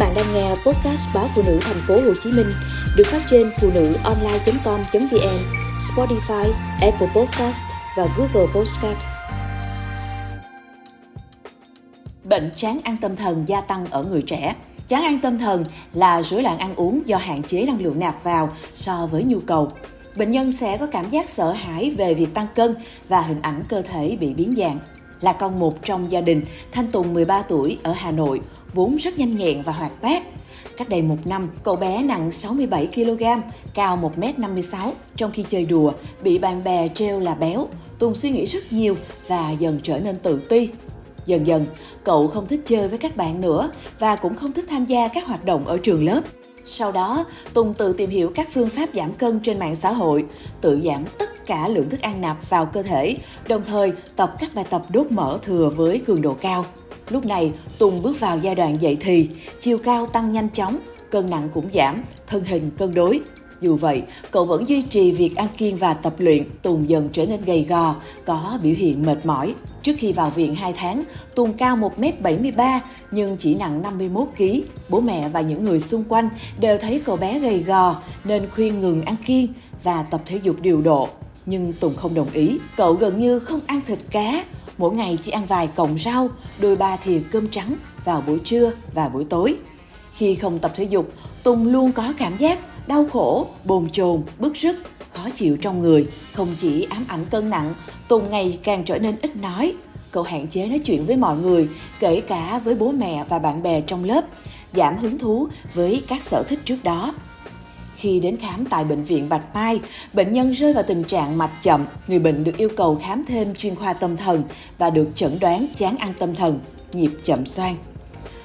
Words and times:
bạn 0.00 0.14
đang 0.14 0.34
nghe 0.34 0.48
podcast 0.48 1.14
báo 1.14 1.26
phụ 1.34 1.42
nữ 1.46 1.58
thành 1.62 1.76
phố 1.88 1.94
Hồ 1.94 2.14
Chí 2.22 2.32
Minh 2.32 2.46
được 2.96 3.06
phát 3.06 3.20
trên 3.26 3.50
phụ 3.60 3.70
nữ 3.74 3.92
online.com.vn, 4.04 5.38
Spotify, 5.78 6.52
Apple 6.80 7.08
Podcast 7.14 7.64
và 7.96 8.06
Google 8.16 8.52
Podcast. 8.54 8.98
Bệnh 12.24 12.50
chán 12.56 12.80
ăn 12.84 12.96
tâm 12.96 13.16
thần 13.16 13.48
gia 13.48 13.60
tăng 13.60 13.86
ở 13.86 14.02
người 14.02 14.22
trẻ. 14.22 14.54
Chán 14.88 15.02
ăn 15.02 15.18
tâm 15.20 15.38
thần 15.38 15.64
là 15.92 16.22
rối 16.22 16.42
loạn 16.42 16.58
ăn 16.58 16.74
uống 16.74 17.02
do 17.06 17.16
hạn 17.16 17.42
chế 17.42 17.66
năng 17.66 17.82
lượng 17.82 17.98
nạp 17.98 18.24
vào 18.24 18.50
so 18.74 19.06
với 19.06 19.22
nhu 19.22 19.40
cầu. 19.40 19.72
Bệnh 20.16 20.30
nhân 20.30 20.52
sẽ 20.52 20.76
có 20.76 20.86
cảm 20.86 21.10
giác 21.10 21.28
sợ 21.28 21.52
hãi 21.52 21.90
về 21.90 22.14
việc 22.14 22.34
tăng 22.34 22.46
cân 22.54 22.74
và 23.08 23.20
hình 23.20 23.42
ảnh 23.42 23.64
cơ 23.68 23.82
thể 23.82 24.16
bị 24.20 24.34
biến 24.34 24.54
dạng 24.56 24.78
là 25.20 25.32
con 25.32 25.58
một 25.58 25.84
trong 25.84 26.12
gia 26.12 26.20
đình, 26.20 26.42
Thanh 26.72 26.86
Tùng 26.86 27.14
13 27.14 27.42
tuổi 27.42 27.78
ở 27.82 27.92
Hà 27.92 28.10
Nội, 28.10 28.40
vốn 28.74 28.96
rất 28.96 29.18
nhanh 29.18 29.36
nhẹn 29.36 29.62
và 29.62 29.72
hoạt 29.72 30.02
bát. 30.02 30.22
Cách 30.76 30.88
đây 30.88 31.02
một 31.02 31.16
năm, 31.24 31.50
cậu 31.64 31.76
bé 31.76 32.02
nặng 32.02 32.32
67 32.32 32.86
kg, 32.86 33.24
cao 33.74 34.12
1m56, 34.16 34.92
trong 35.16 35.32
khi 35.32 35.44
chơi 35.48 35.64
đùa, 35.64 35.92
bị 36.22 36.38
bạn 36.38 36.64
bè 36.64 36.88
treo 36.88 37.20
là 37.20 37.34
béo. 37.34 37.68
Tùng 37.98 38.14
suy 38.14 38.30
nghĩ 38.30 38.44
rất 38.44 38.72
nhiều 38.72 38.96
và 39.28 39.50
dần 39.50 39.80
trở 39.82 39.98
nên 39.98 40.18
tự 40.18 40.38
ti. 40.48 40.68
Dần 41.26 41.46
dần, 41.46 41.66
cậu 42.04 42.28
không 42.28 42.46
thích 42.46 42.60
chơi 42.66 42.88
với 42.88 42.98
các 42.98 43.16
bạn 43.16 43.40
nữa 43.40 43.70
và 43.98 44.16
cũng 44.16 44.36
không 44.36 44.52
thích 44.52 44.64
tham 44.68 44.86
gia 44.86 45.08
các 45.08 45.26
hoạt 45.26 45.44
động 45.44 45.66
ở 45.66 45.78
trường 45.78 46.04
lớp. 46.04 46.20
Sau 46.64 46.92
đó, 46.92 47.24
Tùng 47.54 47.74
tự 47.74 47.92
tìm 47.92 48.10
hiểu 48.10 48.32
các 48.34 48.48
phương 48.52 48.68
pháp 48.68 48.88
giảm 48.94 49.12
cân 49.12 49.40
trên 49.40 49.58
mạng 49.58 49.76
xã 49.76 49.92
hội, 49.92 50.24
tự 50.60 50.80
giảm 50.84 51.04
tất 51.18 51.46
cả 51.46 51.68
lượng 51.68 51.90
thức 51.90 52.00
ăn 52.00 52.20
nạp 52.20 52.50
vào 52.50 52.66
cơ 52.66 52.82
thể, 52.82 53.16
đồng 53.48 53.64
thời 53.64 53.92
tập 54.16 54.34
các 54.40 54.54
bài 54.54 54.64
tập 54.70 54.84
đốt 54.92 55.10
mỡ 55.10 55.38
thừa 55.42 55.72
với 55.76 55.98
cường 56.06 56.22
độ 56.22 56.36
cao. 56.40 56.64
Lúc 57.10 57.26
này, 57.26 57.52
Tùng 57.78 58.02
bước 58.02 58.20
vào 58.20 58.38
giai 58.38 58.54
đoạn 58.54 58.80
dậy 58.80 58.96
thì, 59.00 59.28
chiều 59.60 59.78
cao 59.78 60.06
tăng 60.06 60.32
nhanh 60.32 60.48
chóng, 60.48 60.78
cân 61.10 61.30
nặng 61.30 61.48
cũng 61.52 61.68
giảm, 61.74 62.02
thân 62.26 62.44
hình 62.44 62.70
cân 62.78 62.94
đối. 62.94 63.20
Dù 63.60 63.76
vậy, 63.76 64.02
cậu 64.30 64.44
vẫn 64.44 64.68
duy 64.68 64.82
trì 64.82 65.12
việc 65.12 65.36
ăn 65.36 65.48
kiêng 65.56 65.76
và 65.76 65.94
tập 65.94 66.14
luyện, 66.18 66.42
Tùng 66.62 66.88
dần 66.88 67.08
trở 67.12 67.26
nên 67.26 67.42
gầy 67.42 67.66
gò, 67.68 67.94
có 68.24 68.58
biểu 68.62 68.74
hiện 68.76 69.06
mệt 69.06 69.26
mỏi. 69.26 69.54
Trước 69.82 69.92
khi 69.98 70.12
vào 70.12 70.30
viện 70.30 70.54
2 70.54 70.72
tháng, 70.72 71.04
Tùng 71.34 71.52
cao 71.52 71.76
1m73 71.76 72.80
nhưng 73.10 73.36
chỉ 73.36 73.54
nặng 73.54 73.82
51 73.82 74.28
kg. 74.38 74.42
Bố 74.88 75.00
mẹ 75.00 75.28
và 75.28 75.40
những 75.40 75.64
người 75.64 75.80
xung 75.80 76.04
quanh 76.08 76.28
đều 76.58 76.78
thấy 76.78 77.02
cậu 77.04 77.16
bé 77.16 77.38
gầy 77.38 77.58
gò 77.58 77.96
nên 78.24 78.50
khuyên 78.54 78.80
ngừng 78.80 79.02
ăn 79.02 79.16
kiêng 79.26 79.46
và 79.82 80.02
tập 80.02 80.20
thể 80.26 80.40
dục 80.42 80.56
điều 80.60 80.80
độ. 80.80 81.08
Nhưng 81.46 81.72
Tùng 81.72 81.96
không 81.96 82.14
đồng 82.14 82.30
ý, 82.32 82.58
cậu 82.76 82.92
gần 82.92 83.20
như 83.20 83.38
không 83.38 83.60
ăn 83.66 83.80
thịt 83.86 83.98
cá, 84.10 84.44
mỗi 84.80 84.94
ngày 84.94 85.18
chỉ 85.22 85.32
ăn 85.32 85.46
vài 85.46 85.66
cọng 85.66 85.98
rau, 85.98 86.28
đôi 86.58 86.76
ba 86.76 86.96
thìa 86.96 87.20
cơm 87.30 87.48
trắng 87.48 87.76
vào 88.04 88.20
buổi 88.26 88.38
trưa 88.44 88.72
và 88.94 89.08
buổi 89.08 89.24
tối. 89.24 89.56
Khi 90.12 90.34
không 90.34 90.58
tập 90.58 90.72
thể 90.76 90.84
dục, 90.84 91.12
Tùng 91.44 91.66
luôn 91.66 91.92
có 91.92 92.12
cảm 92.18 92.36
giác 92.36 92.58
đau 92.86 93.06
khổ, 93.12 93.46
bồn 93.64 93.90
chồn, 93.90 94.22
bức 94.38 94.54
rứt, 94.54 94.76
khó 95.14 95.30
chịu 95.36 95.56
trong 95.56 95.80
người. 95.80 96.06
Không 96.32 96.54
chỉ 96.58 96.82
ám 96.90 97.04
ảnh 97.08 97.24
cân 97.30 97.50
nặng, 97.50 97.74
Tùng 98.08 98.30
ngày 98.30 98.58
càng 98.64 98.84
trở 98.84 98.98
nên 98.98 99.16
ít 99.22 99.36
nói. 99.36 99.74
Cậu 100.10 100.22
hạn 100.22 100.48
chế 100.48 100.66
nói 100.66 100.78
chuyện 100.78 101.06
với 101.06 101.16
mọi 101.16 101.36
người, 101.36 101.68
kể 102.00 102.20
cả 102.20 102.60
với 102.64 102.74
bố 102.74 102.92
mẹ 102.92 103.24
và 103.28 103.38
bạn 103.38 103.62
bè 103.62 103.80
trong 103.80 104.04
lớp, 104.04 104.24
giảm 104.72 104.98
hứng 104.98 105.18
thú 105.18 105.48
với 105.74 106.02
các 106.08 106.22
sở 106.22 106.42
thích 106.48 106.58
trước 106.64 106.84
đó. 106.84 107.14
Khi 108.00 108.20
đến 108.20 108.36
khám 108.36 108.64
tại 108.64 108.84
bệnh 108.84 109.04
viện 109.04 109.28
Bạch 109.28 109.54
Mai, 109.54 109.80
bệnh 110.12 110.32
nhân 110.32 110.50
rơi 110.52 110.72
vào 110.72 110.84
tình 110.86 111.04
trạng 111.04 111.38
mạch 111.38 111.62
chậm. 111.62 111.86
Người 112.08 112.18
bệnh 112.18 112.44
được 112.44 112.56
yêu 112.56 112.68
cầu 112.76 113.00
khám 113.02 113.24
thêm 113.24 113.54
chuyên 113.54 113.74
khoa 113.74 113.92
tâm 113.92 114.16
thần 114.16 114.42
và 114.78 114.90
được 114.90 115.08
chẩn 115.14 115.38
đoán 115.38 115.66
chán 115.76 115.96
ăn 115.96 116.12
tâm 116.18 116.34
thần, 116.34 116.58
nhịp 116.92 117.10
chậm 117.24 117.46
xoang. 117.46 117.76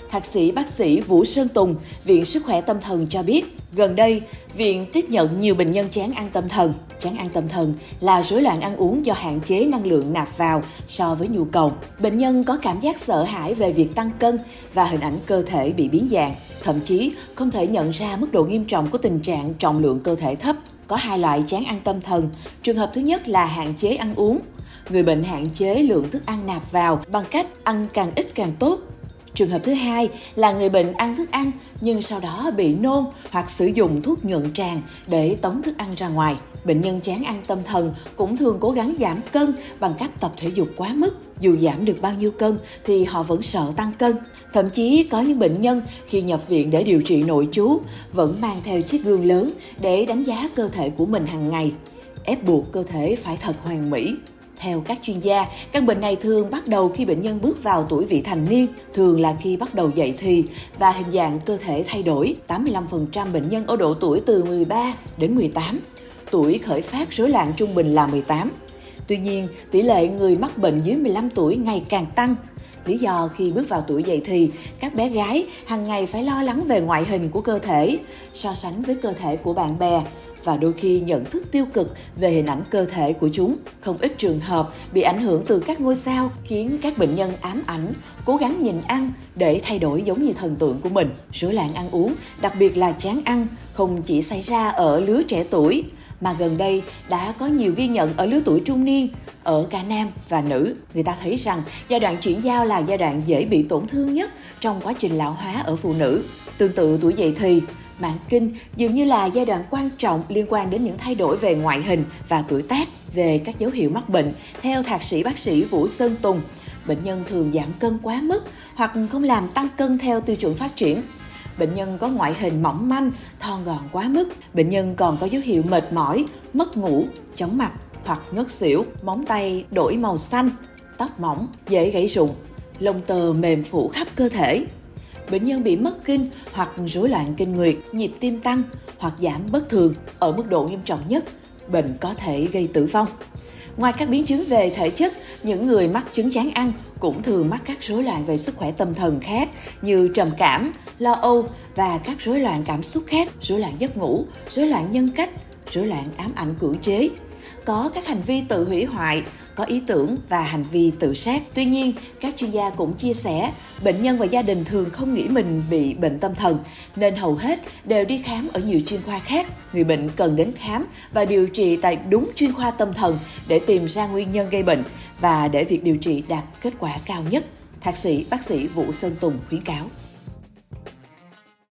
Thạc 0.09 0.25
sĩ 0.25 0.52
bác 0.52 0.70
sĩ 0.70 1.02
Vũ 1.02 1.25
Sơn 1.25 1.48
Tùng, 1.48 1.75
Viện 2.03 2.25
Sức 2.25 2.44
khỏe 2.45 2.61
Tâm 2.61 2.81
thần 2.81 3.08
cho 3.09 3.23
biết, 3.23 3.58
gần 3.75 3.95
đây, 3.95 4.22
viện 4.56 4.86
tiếp 4.94 5.06
nhận 5.09 5.39
nhiều 5.39 5.56
bệnh 5.56 5.72
nhân 5.72 5.88
chán 5.92 6.14
ăn 6.14 6.30
tâm 6.34 6.50
thần. 6.50 6.73
Chán 7.00 7.17
ăn 7.17 7.30
tâm 7.30 7.50
thần 7.50 7.73
là 8.00 8.22
rối 8.22 8.41
loạn 8.41 8.62
ăn 8.62 8.75
uống 8.75 9.06
do 9.06 9.13
hạn 9.13 9.41
chế 9.41 9.66
năng 9.66 9.85
lượng 9.85 10.13
nạp 10.13 10.38
vào 10.38 10.63
so 10.88 11.16
với 11.16 11.28
nhu 11.28 11.46
cầu. 11.46 11.72
Bệnh 12.00 12.18
nhân 12.18 12.44
có 12.44 12.57
cảm 12.62 12.79
giác 12.79 13.00
sợ 13.00 13.24
hãi 13.24 13.53
về 13.53 13.72
việc 13.72 13.96
tăng 13.96 14.12
cân 14.19 14.40
và 14.74 14.85
hình 14.85 15.02
ảnh 15.02 15.18
cơ 15.25 15.41
thể 15.41 15.72
bị 15.72 15.90
biến 15.90 16.08
dạng, 16.12 16.35
thậm 16.63 16.79
chí 16.79 17.12
không 17.35 17.52
thể 17.52 17.68
nhận 17.68 17.91
ra 17.91 18.18
mức 18.18 18.31
độ 18.31 18.44
nghiêm 18.44 18.66
trọng 18.66 18.88
của 18.88 18.97
tình 18.97 19.19
trạng 19.19 19.53
trọng 19.53 19.79
lượng 19.79 20.00
cơ 20.00 20.16
thể 20.16 20.35
thấp. 20.35 20.56
Có 20.88 20.96
hai 20.96 21.19
loại 21.19 21.44
chán 21.47 21.66
ăn 21.66 21.79
tâm 21.84 22.02
thần. 22.02 22.29
Trường 22.63 22.78
hợp 22.78 22.91
thứ 22.94 23.02
nhất 23.02 23.28
là 23.28 23.46
hạn 23.46 23.74
chế 23.78 23.96
ăn 23.96 24.16
uống. 24.16 24.40
Người 24.90 25.03
bệnh 25.03 25.24
hạn 25.24 25.47
chế 25.53 25.75
lượng 25.75 26.09
thức 26.09 26.24
ăn 26.25 26.47
nạp 26.47 26.72
vào 26.72 27.02
bằng 27.12 27.24
cách 27.31 27.47
ăn 27.63 27.88
càng 27.94 28.12
ít 28.16 28.35
càng 28.35 28.52
tốt 28.59 28.79
Trường 29.35 29.50
hợp 29.50 29.59
thứ 29.63 29.73
hai 29.73 30.09
là 30.35 30.51
người 30.51 30.69
bệnh 30.69 30.94
ăn 30.94 31.16
thức 31.16 31.31
ăn, 31.31 31.51
nhưng 31.81 32.01
sau 32.01 32.19
đó 32.19 32.51
bị 32.57 32.75
nôn 32.75 33.06
hoặc 33.29 33.50
sử 33.50 33.66
dụng 33.66 34.01
thuốc 34.01 34.25
nhuận 34.25 34.53
tràng 34.53 34.81
để 35.07 35.35
tống 35.41 35.62
thức 35.62 35.78
ăn 35.78 35.96
ra 35.97 36.07
ngoài. 36.07 36.35
Bệnh 36.66 36.81
nhân 36.81 37.01
chán 37.01 37.23
ăn 37.23 37.41
tâm 37.47 37.63
thần, 37.63 37.94
cũng 38.16 38.38
thường 38.38 38.57
cố 38.59 38.72
gắng 38.72 38.96
giảm 39.00 39.22
cân 39.31 39.53
bằng 39.79 39.94
cách 40.00 40.19
tập 40.19 40.31
thể 40.38 40.50
dục 40.56 40.68
quá 40.78 40.94
mức. 40.96 41.18
Dù 41.40 41.57
giảm 41.57 41.85
được 41.85 42.01
bao 42.01 42.13
nhiêu 42.13 42.31
cân 42.31 42.57
thì 42.85 43.03
họ 43.03 43.23
vẫn 43.23 43.41
sợ 43.41 43.73
tăng 43.75 43.91
cân. 44.00 44.16
Thậm 44.53 44.69
chí 44.69 45.03
có 45.03 45.22
những 45.22 45.40
bệnh 45.40 45.62
nhân 45.62 45.81
khi 46.07 46.22
nhập 46.22 46.47
viện 46.47 46.72
để 46.72 46.84
điều 46.84 47.02
trị 47.02 47.23
nội 47.23 47.47
trú, 47.52 47.78
vẫn 48.13 48.41
mang 48.41 48.62
theo 48.63 48.81
chiếc 48.81 49.03
gương 49.03 49.25
lớn 49.25 49.52
để 49.81 50.06
đánh 50.06 50.23
giá 50.23 50.50
cơ 50.56 50.67
thể 50.67 50.90
của 50.90 51.06
mình 51.06 51.28
hàng 51.28 51.50
ngày. 51.50 51.73
Ép 52.23 52.44
buộc 52.44 52.72
cơ 52.72 52.84
thể 52.84 53.16
phải 53.16 53.38
thật 53.41 53.56
hoàn 53.63 53.90
mỹ. 53.90 54.16
Theo 54.57 54.81
các 54.81 54.99
chuyên 55.03 55.19
gia, 55.19 55.45
căn 55.71 55.85
bệnh 55.85 56.01
này 56.01 56.16
thường 56.16 56.49
bắt 56.51 56.67
đầu 56.67 56.89
khi 56.89 57.05
bệnh 57.05 57.21
nhân 57.21 57.39
bước 57.41 57.63
vào 57.63 57.85
tuổi 57.89 58.05
vị 58.05 58.21
thành 58.21 58.45
niên, 58.49 58.67
thường 58.93 59.21
là 59.21 59.35
khi 59.41 59.57
bắt 59.57 59.75
đầu 59.75 59.91
dậy 59.95 60.13
thì 60.17 60.43
và 60.79 60.91
hình 60.91 61.11
dạng 61.11 61.39
cơ 61.45 61.57
thể 61.57 61.83
thay 61.88 62.03
đổi. 62.03 62.35
85% 62.47 63.31
bệnh 63.31 63.47
nhân 63.47 63.67
ở 63.67 63.77
độ 63.77 63.93
tuổi 63.93 64.21
từ 64.25 64.43
13 64.43 64.93
đến 65.17 65.35
18. 65.35 65.79
Tuổi 66.31 66.57
khởi 66.57 66.81
phát 66.81 67.11
rối 67.11 67.29
loạn 67.29 67.53
trung 67.57 67.75
bình 67.75 67.95
là 67.95 68.07
18. 68.07 68.51
Tuy 69.07 69.17
nhiên, 69.17 69.47
tỷ 69.71 69.81
lệ 69.81 70.07
người 70.07 70.38
mắc 70.38 70.57
bệnh 70.57 70.81
dưới 70.81 70.95
15 70.95 71.29
tuổi 71.29 71.55
ngày 71.55 71.83
càng 71.89 72.05
tăng. 72.16 72.35
Lý 72.86 72.98
do 72.98 73.30
khi 73.36 73.52
bước 73.52 73.70
vào 73.70 73.81
tuổi 73.88 74.03
dậy 74.03 74.22
thì, 74.26 74.50
các 74.80 74.96
bé 74.96 75.09
gái 75.09 75.46
hàng 75.66 75.86
ngày 75.86 76.06
phải 76.06 76.24
lo 76.24 76.42
lắng 76.42 76.64
về 76.68 76.81
ngoại 76.81 77.06
hình 77.06 77.30
của 77.30 77.42
cơ 77.42 77.59
thể, 77.59 77.98
so 78.34 78.53
sánh 78.53 78.81
với 78.81 78.96
cơ 78.96 79.14
thể 79.14 79.38
của 79.38 79.53
bạn 79.53 79.80
bè, 79.80 80.03
và 80.44 80.58
đôi 80.58 80.74
khi 80.74 81.00
nhận 81.00 81.26
thức 81.26 81.44
tiêu 81.52 81.66
cực 81.74 81.96
về 82.16 82.31
hình 82.31 82.46
ảnh 82.46 82.64
cơ 82.70 82.86
thể 82.86 83.14
của 83.14 83.30
chúng. 83.34 83.56
Không 83.81 83.98
ít 83.98 84.18
trường 84.18 84.40
hợp 84.40 84.74
bị 84.94 85.02
ảnh 85.02 85.22
hưởng 85.22 85.44
từ 85.48 85.59
các 85.59 85.81
ngôi 85.81 85.96
sao 85.96 86.31
khiến 86.44 86.78
các 86.81 86.98
bệnh 86.98 87.16
nhân 87.16 87.34
ám 87.42 87.64
ảnh, 87.66 87.94
cố 88.26 88.36
gắng 88.36 88.64
nhìn 88.64 88.80
ăn 88.88 89.12
để 89.36 89.62
thay 89.64 89.80
đổi 89.80 90.02
giống 90.02 90.24
như 90.24 90.34
thần 90.34 90.56
tượng 90.56 90.80
của 90.82 90.90
mình. 90.90 91.09
Rối 91.34 91.53
loạn 91.53 91.74
ăn 91.74 91.90
uống, 91.92 92.16
đặc 92.42 92.53
biệt 92.59 92.78
là 92.78 92.92
chán 92.92 93.22
ăn, 93.26 93.47
không 93.74 94.02
chỉ 94.02 94.22
xảy 94.22 94.42
ra 94.42 94.70
ở 94.70 95.00
lứa 95.00 95.22
trẻ 95.28 95.44
tuổi 95.50 95.84
mà 96.22 96.36
gần 96.40 96.58
đây 96.58 96.84
đã 97.09 97.34
có 97.40 97.47
nhiều 97.47 97.74
ghi 97.76 97.88
nhận 97.88 98.14
ở 98.18 98.26
lứa 98.26 98.40
tuổi 98.46 98.62
trung 98.66 98.86
niên 98.86 99.08
ở 99.44 99.68
cả 99.70 99.84
nam 99.84 100.08
và 100.30 100.42
nữ. 100.42 100.76
Người 100.94 101.03
ta 101.03 101.16
thấy 101.22 101.36
rằng 101.36 101.62
giai 101.90 102.00
đoạn 102.00 102.18
chuyển 102.22 102.42
giao 102.42 102.54
là 102.63 102.79
giai 102.79 102.97
đoạn 102.97 103.21
dễ 103.25 103.45
bị 103.45 103.63
tổn 103.63 103.88
thương 103.88 104.13
nhất 104.13 104.31
trong 104.59 104.81
quá 104.83 104.93
trình 104.99 105.17
lão 105.17 105.31
hóa 105.31 105.61
ở 105.66 105.75
phụ 105.75 105.93
nữ. 105.93 106.23
Tương 106.57 106.73
tự 106.73 106.99
tuổi 107.01 107.13
dậy 107.13 107.35
thì, 107.39 107.61
Mạng 107.99 108.17
kinh 108.29 108.55
dường 108.75 108.95
như 108.95 109.05
là 109.05 109.25
giai 109.25 109.45
đoạn 109.45 109.63
quan 109.69 109.89
trọng 109.97 110.23
liên 110.29 110.45
quan 110.49 110.69
đến 110.69 110.83
những 110.83 110.97
thay 110.97 111.16
đổi 111.16 111.38
về 111.38 111.55
ngoại 111.55 111.81
hình 111.81 112.05
và 112.29 112.43
tuổi 112.47 112.61
tác 112.61 112.88
về 113.13 113.41
các 113.45 113.59
dấu 113.59 113.71
hiệu 113.71 113.89
mắc 113.89 114.09
bệnh. 114.09 114.33
Theo 114.61 114.83
thạc 114.83 115.03
sĩ 115.03 115.23
bác 115.23 115.38
sĩ 115.38 115.63
Vũ 115.63 115.88
Sơn 115.88 116.16
Tùng, 116.21 116.41
bệnh 116.88 117.03
nhân 117.03 117.23
thường 117.27 117.51
giảm 117.53 117.73
cân 117.79 117.99
quá 118.03 118.19
mức 118.23 118.43
hoặc 118.75 118.91
không 119.11 119.23
làm 119.23 119.47
tăng 119.47 119.67
cân 119.77 119.97
theo 119.97 120.22
tiêu 120.22 120.35
chuẩn 120.35 120.55
phát 120.55 120.75
triển. 120.75 121.01
Bệnh 121.57 121.75
nhân 121.75 121.97
có 121.97 122.07
ngoại 122.07 122.33
hình 122.39 122.63
mỏng 122.63 122.89
manh, 122.89 123.11
thon 123.39 123.63
gọn 123.63 123.83
quá 123.91 124.03
mức. 124.03 124.29
Bệnh 124.53 124.69
nhân 124.69 124.95
còn 124.95 125.17
có 125.17 125.25
dấu 125.25 125.41
hiệu 125.45 125.63
mệt 125.69 125.93
mỏi, 125.93 126.25
mất 126.53 126.77
ngủ, 126.77 127.05
chóng 127.35 127.57
mặt 127.57 127.72
hoặc 128.05 128.22
ngất 128.31 128.51
xỉu, 128.51 128.85
móng 129.03 129.25
tay 129.25 129.66
đổi 129.72 129.97
màu 129.97 130.17
xanh, 130.17 130.49
tóc 130.97 131.19
mỏng, 131.19 131.47
dễ 131.69 131.89
gãy 131.89 132.07
rụng, 132.07 132.35
lông 132.79 133.01
tơ 133.01 133.33
mềm 133.33 133.63
phủ 133.63 133.88
khắp 133.88 134.07
cơ 134.16 134.29
thể 134.29 134.66
bệnh 135.31 135.44
nhân 135.44 135.63
bị 135.63 135.75
mất 135.75 136.06
kinh 136.06 136.29
hoặc 136.52 136.70
rối 136.87 137.09
loạn 137.09 137.34
kinh 137.37 137.55
nguyệt, 137.55 137.75
nhịp 137.91 138.11
tim 138.20 138.40
tăng 138.40 138.64
hoặc 138.97 139.14
giảm 139.20 139.41
bất 139.52 139.70
thường 139.70 139.93
ở 140.20 140.31
mức 140.31 140.49
độ 140.49 140.64
nghiêm 140.64 140.79
trọng 140.85 140.99
nhất, 141.08 141.23
bệnh 141.67 141.97
có 142.02 142.14
thể 142.14 142.47
gây 142.52 142.70
tử 142.73 142.85
vong. 142.85 143.08
Ngoài 143.78 143.93
các 143.97 144.09
biến 144.09 144.25
chứng 144.25 144.46
về 144.46 144.70
thể 144.70 144.90
chất, 144.90 145.14
những 145.43 145.67
người 145.67 145.87
mắc 145.87 146.05
chứng 146.11 146.31
chán 146.31 146.52
ăn 146.53 146.72
cũng 146.99 147.23
thường 147.23 147.49
mắc 147.49 147.61
các 147.66 147.78
rối 147.81 148.03
loạn 148.03 148.25
về 148.25 148.37
sức 148.37 148.55
khỏe 148.55 148.72
tâm 148.72 148.93
thần 148.93 149.20
khác 149.20 149.49
như 149.81 150.08
trầm 150.08 150.31
cảm, 150.37 150.73
lo 150.99 151.11
âu 151.11 151.49
và 151.75 151.97
các 151.97 152.17
rối 152.20 152.40
loạn 152.40 152.64
cảm 152.66 152.84
xúc 152.84 153.03
khác, 153.08 153.29
rối 153.41 153.59
loạn 153.59 153.73
giấc 153.79 153.97
ngủ, 153.97 154.25
rối 154.49 154.67
loạn 154.67 154.91
nhân 154.91 155.09
cách, 155.16 155.29
rối 155.72 155.87
loạn 155.87 156.05
ám 156.17 156.31
ảnh 156.35 156.55
cưỡng 156.59 156.79
chế, 156.81 157.09
có 157.66 157.90
các 157.93 158.08
hành 158.08 158.22
vi 158.25 158.41
tự 158.49 158.64
hủy 158.64 158.85
hoại, 158.85 159.23
có 159.55 159.63
ý 159.63 159.81
tưởng 159.87 160.17
và 160.29 160.41
hành 160.41 160.66
vi 160.72 160.91
tự 160.99 161.13
sát. 161.13 161.41
Tuy 161.53 161.66
nhiên, 161.66 161.93
các 162.22 162.35
chuyên 162.35 162.52
gia 162.52 162.69
cũng 162.69 162.93
chia 162.93 163.13
sẻ, 163.13 163.52
bệnh 163.84 164.02
nhân 164.02 164.17
và 164.17 164.25
gia 164.25 164.41
đình 164.41 164.66
thường 164.66 164.90
không 164.90 165.13
nghĩ 165.13 165.28
mình 165.28 165.63
bị 165.69 165.93
bệnh 165.93 166.19
tâm 166.19 166.35
thần, 166.35 166.59
nên 166.96 167.16
hầu 167.16 167.35
hết 167.35 167.59
đều 167.85 168.05
đi 168.05 168.17
khám 168.17 168.47
ở 168.53 168.59
nhiều 168.59 168.81
chuyên 168.85 169.02
khoa 169.02 169.19
khác. 169.19 169.47
Người 169.73 169.84
bệnh 169.84 170.09
cần 170.16 170.35
đến 170.35 170.52
khám 170.57 170.85
và 171.13 171.25
điều 171.25 171.47
trị 171.47 171.75
tại 171.75 171.97
đúng 172.09 172.31
chuyên 172.35 172.53
khoa 172.53 172.72
tâm 172.72 172.93
thần 172.93 173.19
để 173.47 173.59
tìm 173.59 173.87
ra 173.87 174.07
nguyên 174.07 174.31
nhân 174.31 174.49
gây 174.49 174.63
bệnh 174.63 174.84
và 175.19 175.47
để 175.47 175.63
việc 175.63 175.84
điều 175.84 175.97
trị 175.97 176.23
đạt 176.28 176.43
kết 176.61 176.73
quả 176.79 176.97
cao 177.05 177.23
nhất. 177.29 177.46
Thạc 177.81 177.97
sĩ 177.97 178.25
bác 178.29 178.43
sĩ 178.43 178.67
Vũ 178.67 178.91
Sơn 178.91 179.16
Tùng 179.19 179.37
khuyến 179.49 179.61
cáo. 179.61 179.85